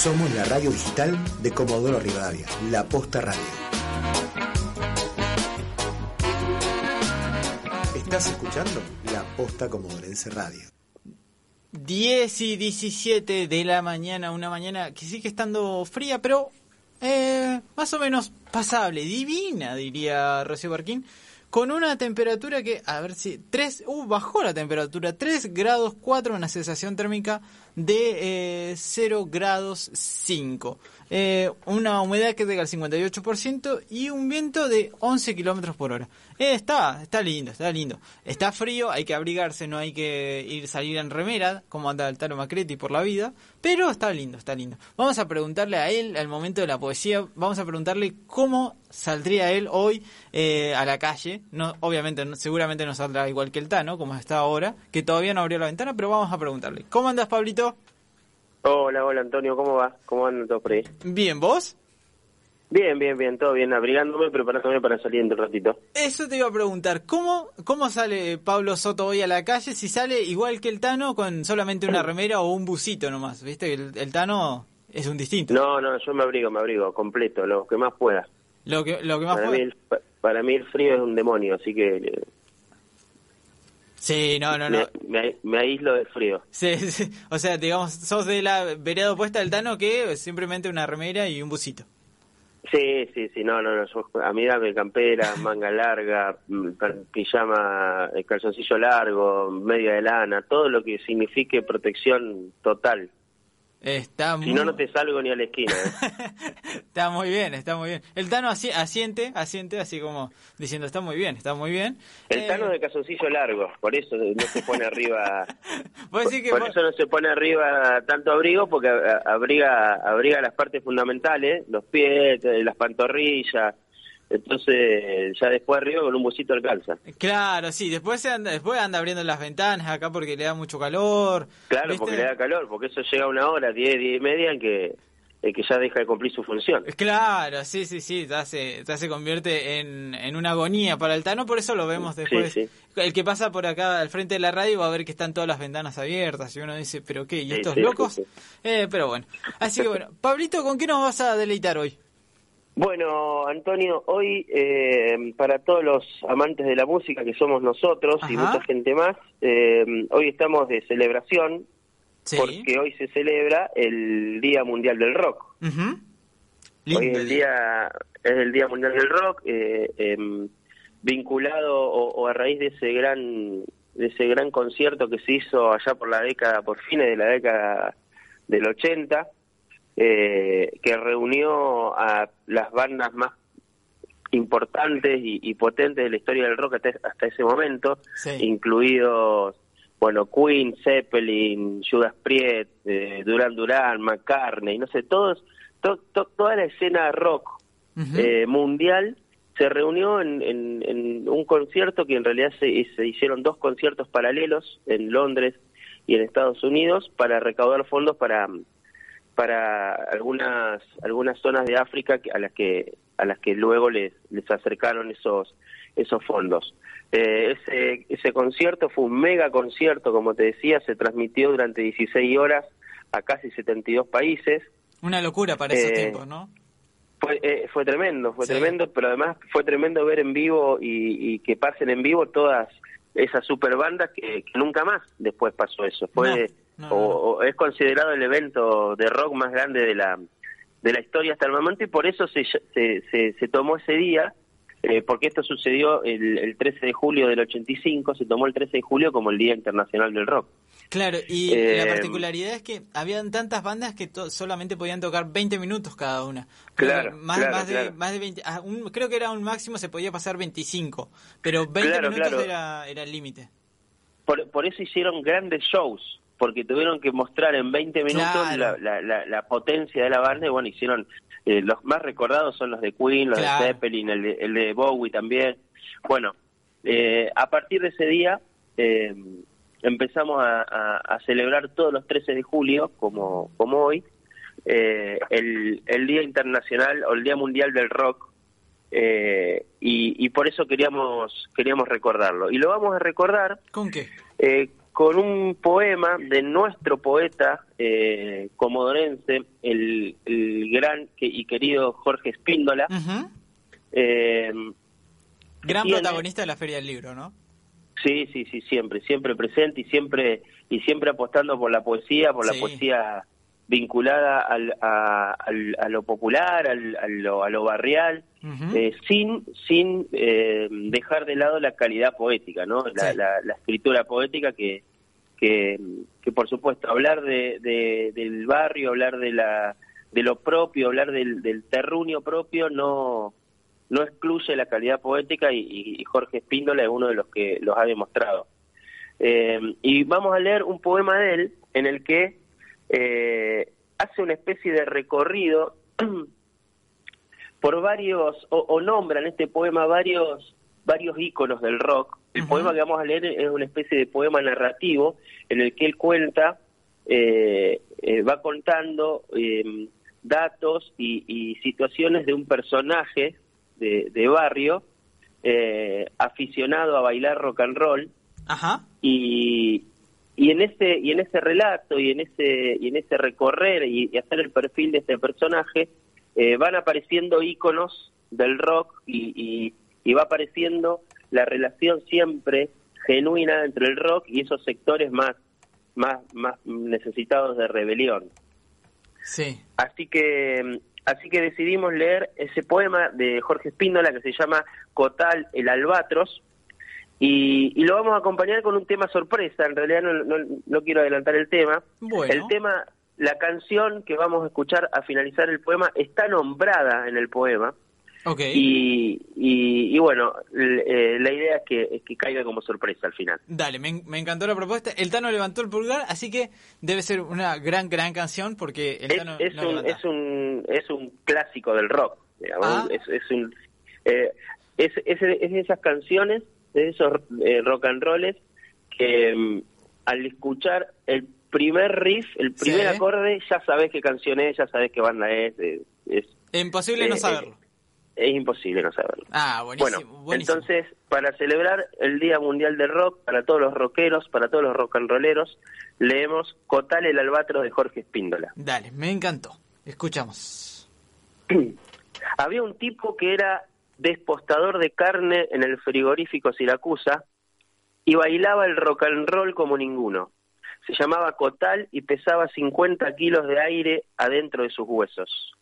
[0.00, 3.42] Somos la radio digital de Comodoro Rivadavia, La Posta Radio.
[7.94, 8.80] Estás escuchando
[9.12, 10.70] La Posta Comodorense Radio.
[11.72, 16.50] 10 y 17 de la mañana, una mañana que sigue estando fría, pero
[17.02, 21.04] eh, más o menos pasable, divina, diría Rocío Barquín,
[21.50, 26.34] con una temperatura que, a ver si, 3, uh, bajó la temperatura, 3 grados 4,
[26.34, 27.42] una sensación térmica
[27.74, 30.78] de eh, 0 grados 5.
[31.12, 36.08] Eh, una humedad que llega al 58% y un viento de 11 kilómetros por hora.
[36.38, 37.98] Eh, está, está lindo, está lindo.
[38.24, 42.16] Está frío, hay que abrigarse, no hay que ir salir en remera, como anda el
[42.16, 44.76] Taro Macretti por la vida, pero está lindo, está lindo.
[44.96, 49.50] Vamos a preguntarle a él, al momento de la poesía, vamos a preguntarle cómo saldría
[49.50, 51.42] él hoy eh, a la calle.
[51.50, 55.34] No, obviamente, no, seguramente no saldrá igual que el Tano, como está ahora, que todavía
[55.34, 56.84] no abrió la ventana, pero vamos a preguntarle.
[56.88, 57.76] ¿Cómo andas, Pablito?
[58.62, 59.96] Hola, hola Antonio, ¿cómo va?
[60.06, 60.82] ¿Cómo andan todos por ahí?
[61.04, 61.76] Bien, ¿vos?
[62.72, 65.76] Bien, bien, bien, todo bien, abrigándome, preparándome para salir en un ratito.
[65.94, 69.88] Eso te iba a preguntar, ¿cómo, ¿cómo sale Pablo Soto hoy a la calle si
[69.88, 73.42] sale igual que el Tano con solamente una remera o un busito nomás?
[73.42, 73.72] ¿Viste?
[73.74, 75.52] El, el Tano es un distinto.
[75.52, 78.28] No, no, yo me abrigo, me abrigo, completo, lo que más pueda.
[78.66, 79.58] Lo que, lo que más para, pueda.
[79.58, 79.76] mí el,
[80.20, 82.22] para mí el frío es un demonio, así que eh,
[84.02, 84.78] Sí, no, no, no.
[85.06, 86.40] me, me, me aíslo del frío.
[86.50, 87.10] Sí, sí.
[87.30, 91.42] O sea, digamos, sos de la vereda opuesta del Tano que simplemente una remera y
[91.42, 91.84] un busito.
[92.70, 96.68] Sí, sí, sí, no, no, no, yo- a mí dame campera, manga larga, mm,
[97.12, 103.10] pijama, eh, calzoncillo largo, media de lana, todo lo que signifique protección total.
[103.80, 104.46] Está muy...
[104.46, 105.72] Si no, no te salgo ni a la esquina.
[105.72, 106.52] ¿eh?
[106.74, 108.02] está muy bien, está muy bien.
[108.14, 111.96] El Tano asi- asiente, asiente, así como diciendo, está muy bien, está muy bien.
[112.28, 115.46] El Eh, Tano de calzoncillo largo, por eso no se pone arriba.
[116.42, 118.88] que por vos- eso no se pone arriba tanto abrigo, porque
[119.24, 123.74] abriga abriga las partes fundamentales, los pies, las pantorrillas.
[124.30, 126.96] Entonces, ya después arriba con un busito alcanza.
[127.18, 130.78] Claro, sí, después, se anda, después anda abriendo las ventanas acá porque le da mucho
[130.78, 131.48] calor.
[131.66, 131.98] Claro, ¿viste?
[131.98, 134.60] porque le da calor, porque eso llega a una hora, diez, diez y media, en
[134.60, 134.94] que,
[135.42, 136.84] en que ya deja de cumplir su función.
[136.96, 141.24] Claro, sí, sí, sí, ya se, ya se convierte en, en una agonía para el
[141.24, 142.52] Tano, por eso lo vemos después.
[142.52, 142.68] sí.
[142.94, 145.32] El que pasa por acá al frente de la radio va a ver que están
[145.32, 147.42] todas las ventanas abiertas y uno dice, ¿pero qué?
[147.42, 148.20] ¿Y estos sí, locos?
[148.62, 149.26] Eh, pero bueno,
[149.58, 150.08] así que bueno.
[150.20, 151.96] Pablito, ¿con qué nos vas a deleitar hoy?
[152.80, 158.38] Bueno, Antonio, hoy eh, para todos los amantes de la música que somos nosotros y
[158.38, 161.66] mucha gente más, eh, hoy estamos de celebración
[162.22, 162.36] Sí.
[162.38, 165.44] porque hoy se celebra el Día Mundial del Rock.
[165.62, 167.90] Hoy es el día
[168.24, 170.48] es el Día Mundial del Rock, eh, em,
[171.02, 173.62] vinculado o, o a raíz de ese gran
[173.94, 177.26] de ese gran concierto que se hizo allá por la década, por fines de la
[177.26, 177.94] década
[178.48, 179.28] del 80,
[180.02, 183.32] eh, que reunió a las bandas más
[184.32, 188.30] importantes y, y potentes de la historia del rock hasta, hasta ese momento, Sí.
[188.40, 189.56] incluidos
[189.98, 195.44] bueno Queen, Zeppelin, Judas Priest, eh, Duran Duran, McCartney, no sé, todos,
[195.82, 197.48] to- to- toda la escena rock
[198.16, 199.18] eh, mundial
[199.58, 204.08] se reunió en, en- en un concierto que en realidad se, se hicieron dos conciertos
[204.08, 205.54] paralelos en Londres
[206.06, 208.48] y en Estados Unidos para recaudar fondos para
[209.40, 214.44] para algunas algunas zonas de África a las que a las que luego les les
[214.50, 215.54] acercaron esos
[215.96, 216.74] esos fondos.
[217.10, 222.36] Eh, ese ese concierto fue un mega concierto, como te decía, se transmitió durante 16
[222.38, 222.66] horas
[223.12, 224.62] a casi 72 países.
[225.00, 226.50] Una locura para esos Eh, tiempos, ¿no?
[227.18, 228.52] Fue, eh, fue tremendo, fue Sí.
[228.52, 232.68] tremendo, pero además fue tremendo ver en vivo y, y que pasen en vivo todas
[233.14, 236.08] esas super bandas que, que nunca más después pasó eso.
[236.12, 236.36] Fue No,
[236.80, 240.18] no, o, es considerado el evento de rock más grande de la
[240.82, 243.92] de la historia hasta el momento y por eso se se, se, se tomó ese
[243.92, 244.32] día
[244.82, 248.78] eh, porque esto sucedió el, el 13 de julio del 85, se tomó el 13
[248.78, 250.46] de julio como el Día Internacional del Rock.
[250.88, 255.30] Claro, y Eh, la particularidad es que habían tantas bandas que to- solamente podían tocar
[255.30, 256.48] 20 minutos cada una.
[256.76, 257.92] Claro, más, claro, más de, claro.
[257.96, 261.10] más de 20, ah, un- creo que era un máximo, se podía pasar 25,
[261.42, 263.50] pero 20 Claro, minutos era, era el límite.
[264.24, 268.76] por, por eso hicieron grandes shows, porque tuvieron que mostrar en 20 minutos Claro.
[268.80, 271.06] la, la, la, la potencia de la banda y bueno, hicieron,
[271.44, 273.62] eh, los más recordados son los de Queen, los Claro.
[273.62, 275.56] de Zeppelin, el de, el de Bowie también.
[276.08, 276.34] Bueno,
[276.82, 278.40] eh, a partir de ese día
[278.78, 279.14] eh,
[279.82, 284.02] empezamos a, a- a celebrar todos los 13 de julio, como, como hoy,
[284.64, 288.30] eh, el, el Día Internacional o el Día Mundial del Rock,
[288.90, 292.50] eh, y, y por eso queríamos queríamos recordarlo.
[292.50, 294.08] Y lo vamos a recordar ¿Con qué?
[294.38, 294.68] eh,
[295.00, 302.28] con un poema de nuestro poeta eh, comodorense, el, el gran que- y querido Jorge
[302.28, 302.86] Espíndola.
[303.92, 304.52] Eh,
[305.62, 307.32] Gran tiene- protagonista de la Feria del Libro, ¿no?
[308.04, 312.44] Sí, sí, sí, siempre, siempre presente y siempre y siempre apostando por la poesía, por
[312.46, 312.54] Sí.
[312.54, 313.24] la poesía
[313.68, 318.22] vinculada al, a, al- a lo popular, al- a, lo, a lo barrial,
[318.74, 322.84] eh, sin sin eh, dejar de lado la calidad poética, ¿no?
[322.94, 323.16] La, Sí.
[323.16, 324.82] la- la escritura poética que,
[325.40, 325.78] que,
[326.34, 329.76] por supuesto, hablar de, de- del barrio, hablar de la
[330.12, 333.32] de lo propio, hablar del, del terruño propio, no
[333.88, 337.76] no excluye la calidad poética y, y Jorge Espíndola es uno de los que los
[337.76, 338.46] ha demostrado.
[339.18, 342.38] Eh, y vamos a leer un poema de él en el que
[342.88, 345.74] eh, hace una especie de recorrido
[347.60, 350.54] por varios, o, o nombra en este poema varios,
[350.84, 352.18] varios íconos del rock.
[352.32, 355.16] El poema que vamos a leer es una especie de poema narrativo
[355.48, 356.58] en el que él cuenta,
[357.06, 359.88] eh, eh, va contando eh,
[360.22, 363.34] datos y, y situaciones de un personaje
[363.78, 364.82] de, de barrio
[365.42, 368.10] eh, aficionado a bailar rock and roll
[368.46, 368.84] Ajá.
[369.00, 369.84] y,
[370.36, 374.10] y en ese y en ese relato y en ese y en ese recorrer y,
[374.12, 375.88] y hacer el perfil de este personaje
[376.36, 379.74] eh, van apareciendo íconos del rock y, y,
[380.04, 381.00] y va apareciendo
[381.30, 382.70] la relación siempre
[383.06, 385.36] genuina entre el rock y esos sectores más
[385.94, 388.24] más más necesitados de rebelión
[389.22, 389.60] Sí.
[389.76, 395.46] así que así que decidimos leer ese poema de Jorge Espíndola que se llama Cotal
[395.52, 396.42] el albatros
[397.18, 400.36] y, y lo vamos a acompañar con un tema sorpresa en realidad no, no,
[400.66, 402.32] no quiero adelantar el tema Bueno.
[402.32, 402.84] el tema
[403.18, 407.74] la canción que vamos a escuchar a finalizar el poema está nombrada en el poema
[408.26, 408.40] Ok.
[408.54, 413.14] y, y, y bueno eh, la idea es que, es que caiga como sorpresa al
[413.14, 414.90] final Dale, me, en- me encantó la propuesta.
[414.96, 416.50] El Tano levantó el pulgar, así que
[416.82, 420.66] debe ser una gran, gran canción porque el es, Tano es no un, es un
[420.68, 422.88] es un clásico del rock digamos, Ah.
[422.90, 423.54] es, es un
[424.04, 424.30] eh,
[424.76, 426.42] es, es, es de esas canciones
[426.74, 427.12] de esos
[427.44, 428.36] eh, rock and rolls
[428.96, 429.62] que mm,
[430.06, 432.86] al escuchar el primer riff el primer Sí.
[432.96, 435.54] acorde ya sabes qué canción es ya sabes qué banda es
[436.06, 437.56] es, Imposible no eh, saberlo.
[438.28, 439.98] Es imposible no saberlo Ah, buenísimo.
[440.06, 440.58] bueno, buenísimo.
[440.58, 444.74] entonces, para celebrar el Día Mundial del Rock, para todos los rockeros, para todos los
[444.76, 445.58] rock and rolleros,
[445.98, 448.52] leemos Cotal el albatro de Jorge Espíndola.
[448.56, 449.50] Dale, me encantó.
[449.84, 450.88] Escuchamos.
[452.38, 453.62] Había un tipo que era
[453.98, 457.24] despostador de carne en el frigorífico Siracusa
[458.04, 460.32] y bailaba el rock and roll como ninguno.
[460.86, 465.52] Se llamaba Cotal y pesaba 50 kilos de aire adentro de sus huesos.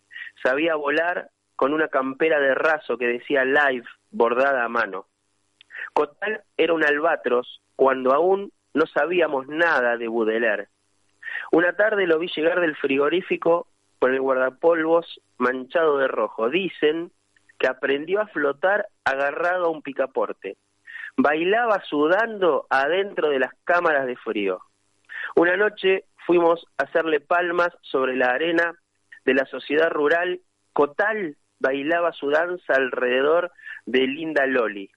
[0.42, 5.06] Sabía volar con una campera de raso que decía live bordada a mano.
[5.92, 10.68] Cotal era un albatros cuando aún no sabíamos nada de Baudelaire.
[11.50, 13.66] Una tarde lo vi llegar del frigorífico
[13.98, 16.48] con el guardapolvos manchado de rojo.
[16.48, 17.10] Dicen
[17.58, 20.58] que aprendió a flotar agarrado a un picaporte.
[21.16, 24.60] Bailaba sudando adentro de las cámaras de frío.
[25.34, 28.78] Una noche fuimos a hacerle palmas sobre la arena
[29.24, 30.40] de la sociedad rural.
[30.72, 33.52] Cotal bailaba su danza alrededor
[33.86, 34.90] de Linda Loli.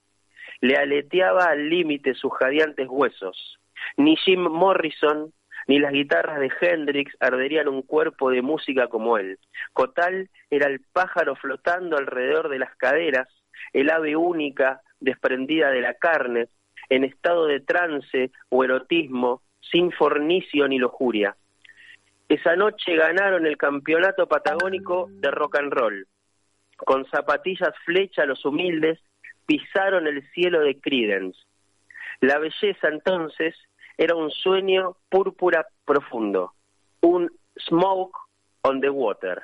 [0.61, 3.59] Le aleteaba al límite sus jadeantes huesos.
[3.97, 5.33] Ni Jim Morrison
[5.67, 9.37] ni las guitarras de Hendrix arderían un cuerpo de música como él.
[9.73, 13.27] Cotal era el pájaro flotando alrededor de las caderas,
[13.73, 16.47] el ave única desprendida de la carne,
[16.89, 21.35] en estado de trance o erotismo, sin fornicio ni lujuria.
[22.27, 26.07] Esa noche ganaron el campeonato patagónico de rock and roll.
[26.85, 28.99] Con zapatillas flecha los humildes
[29.45, 31.39] pisaron el cielo de Credence.
[32.21, 33.55] La belleza entonces
[33.97, 36.53] era un sueño púrpura profundo,
[37.01, 37.29] un
[37.67, 38.17] smoke
[38.61, 39.41] on the water.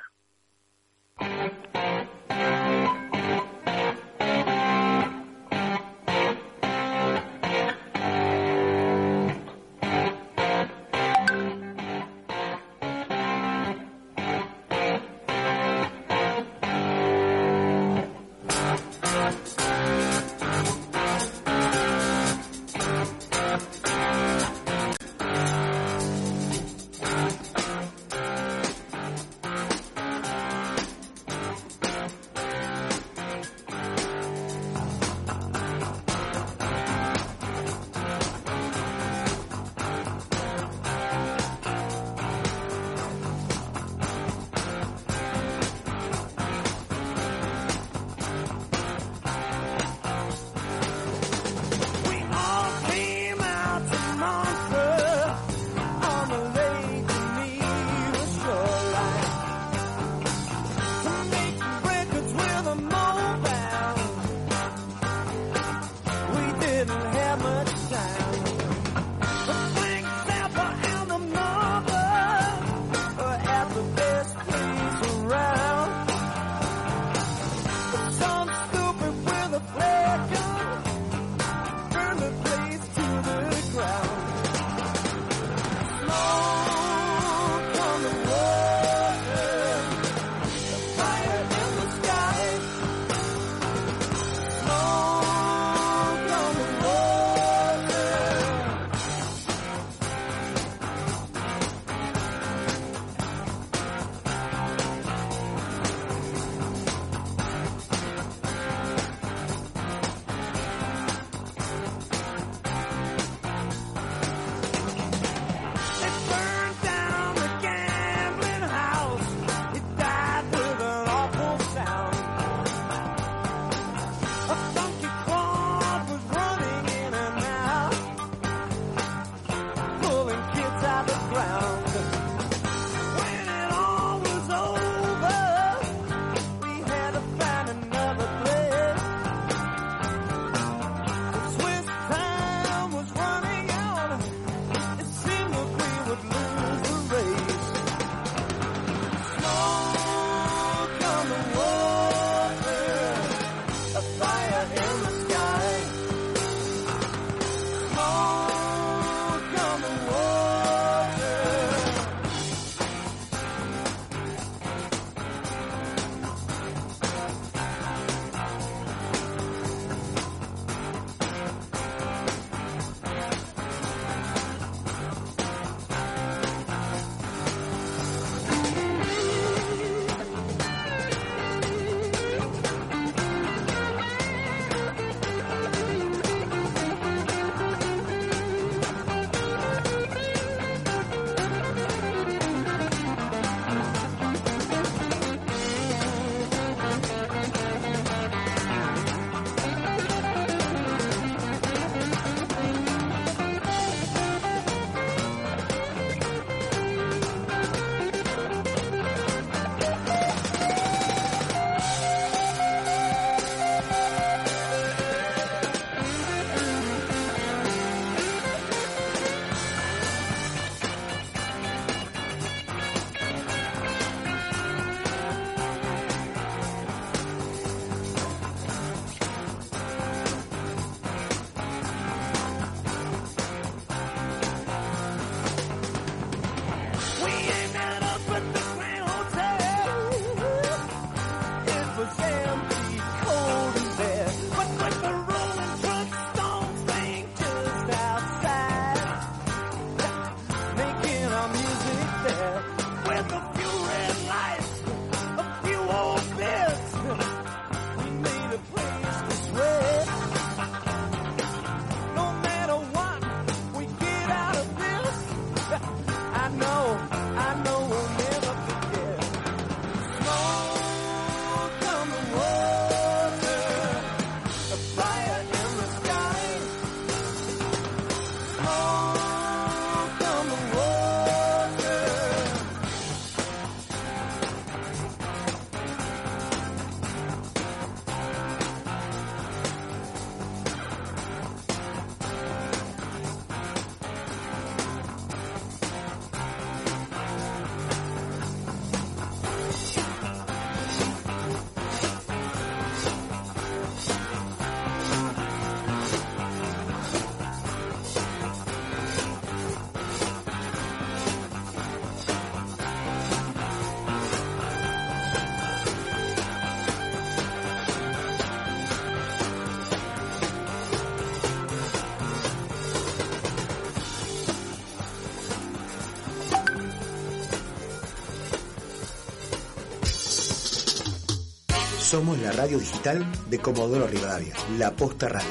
[332.08, 335.46] Somos la radio digital de Comodoro Rivadavia, La Posta Radio.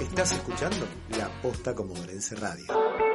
[0.00, 0.86] Estás escuchando
[1.18, 2.96] La Posta Comodorense Radio.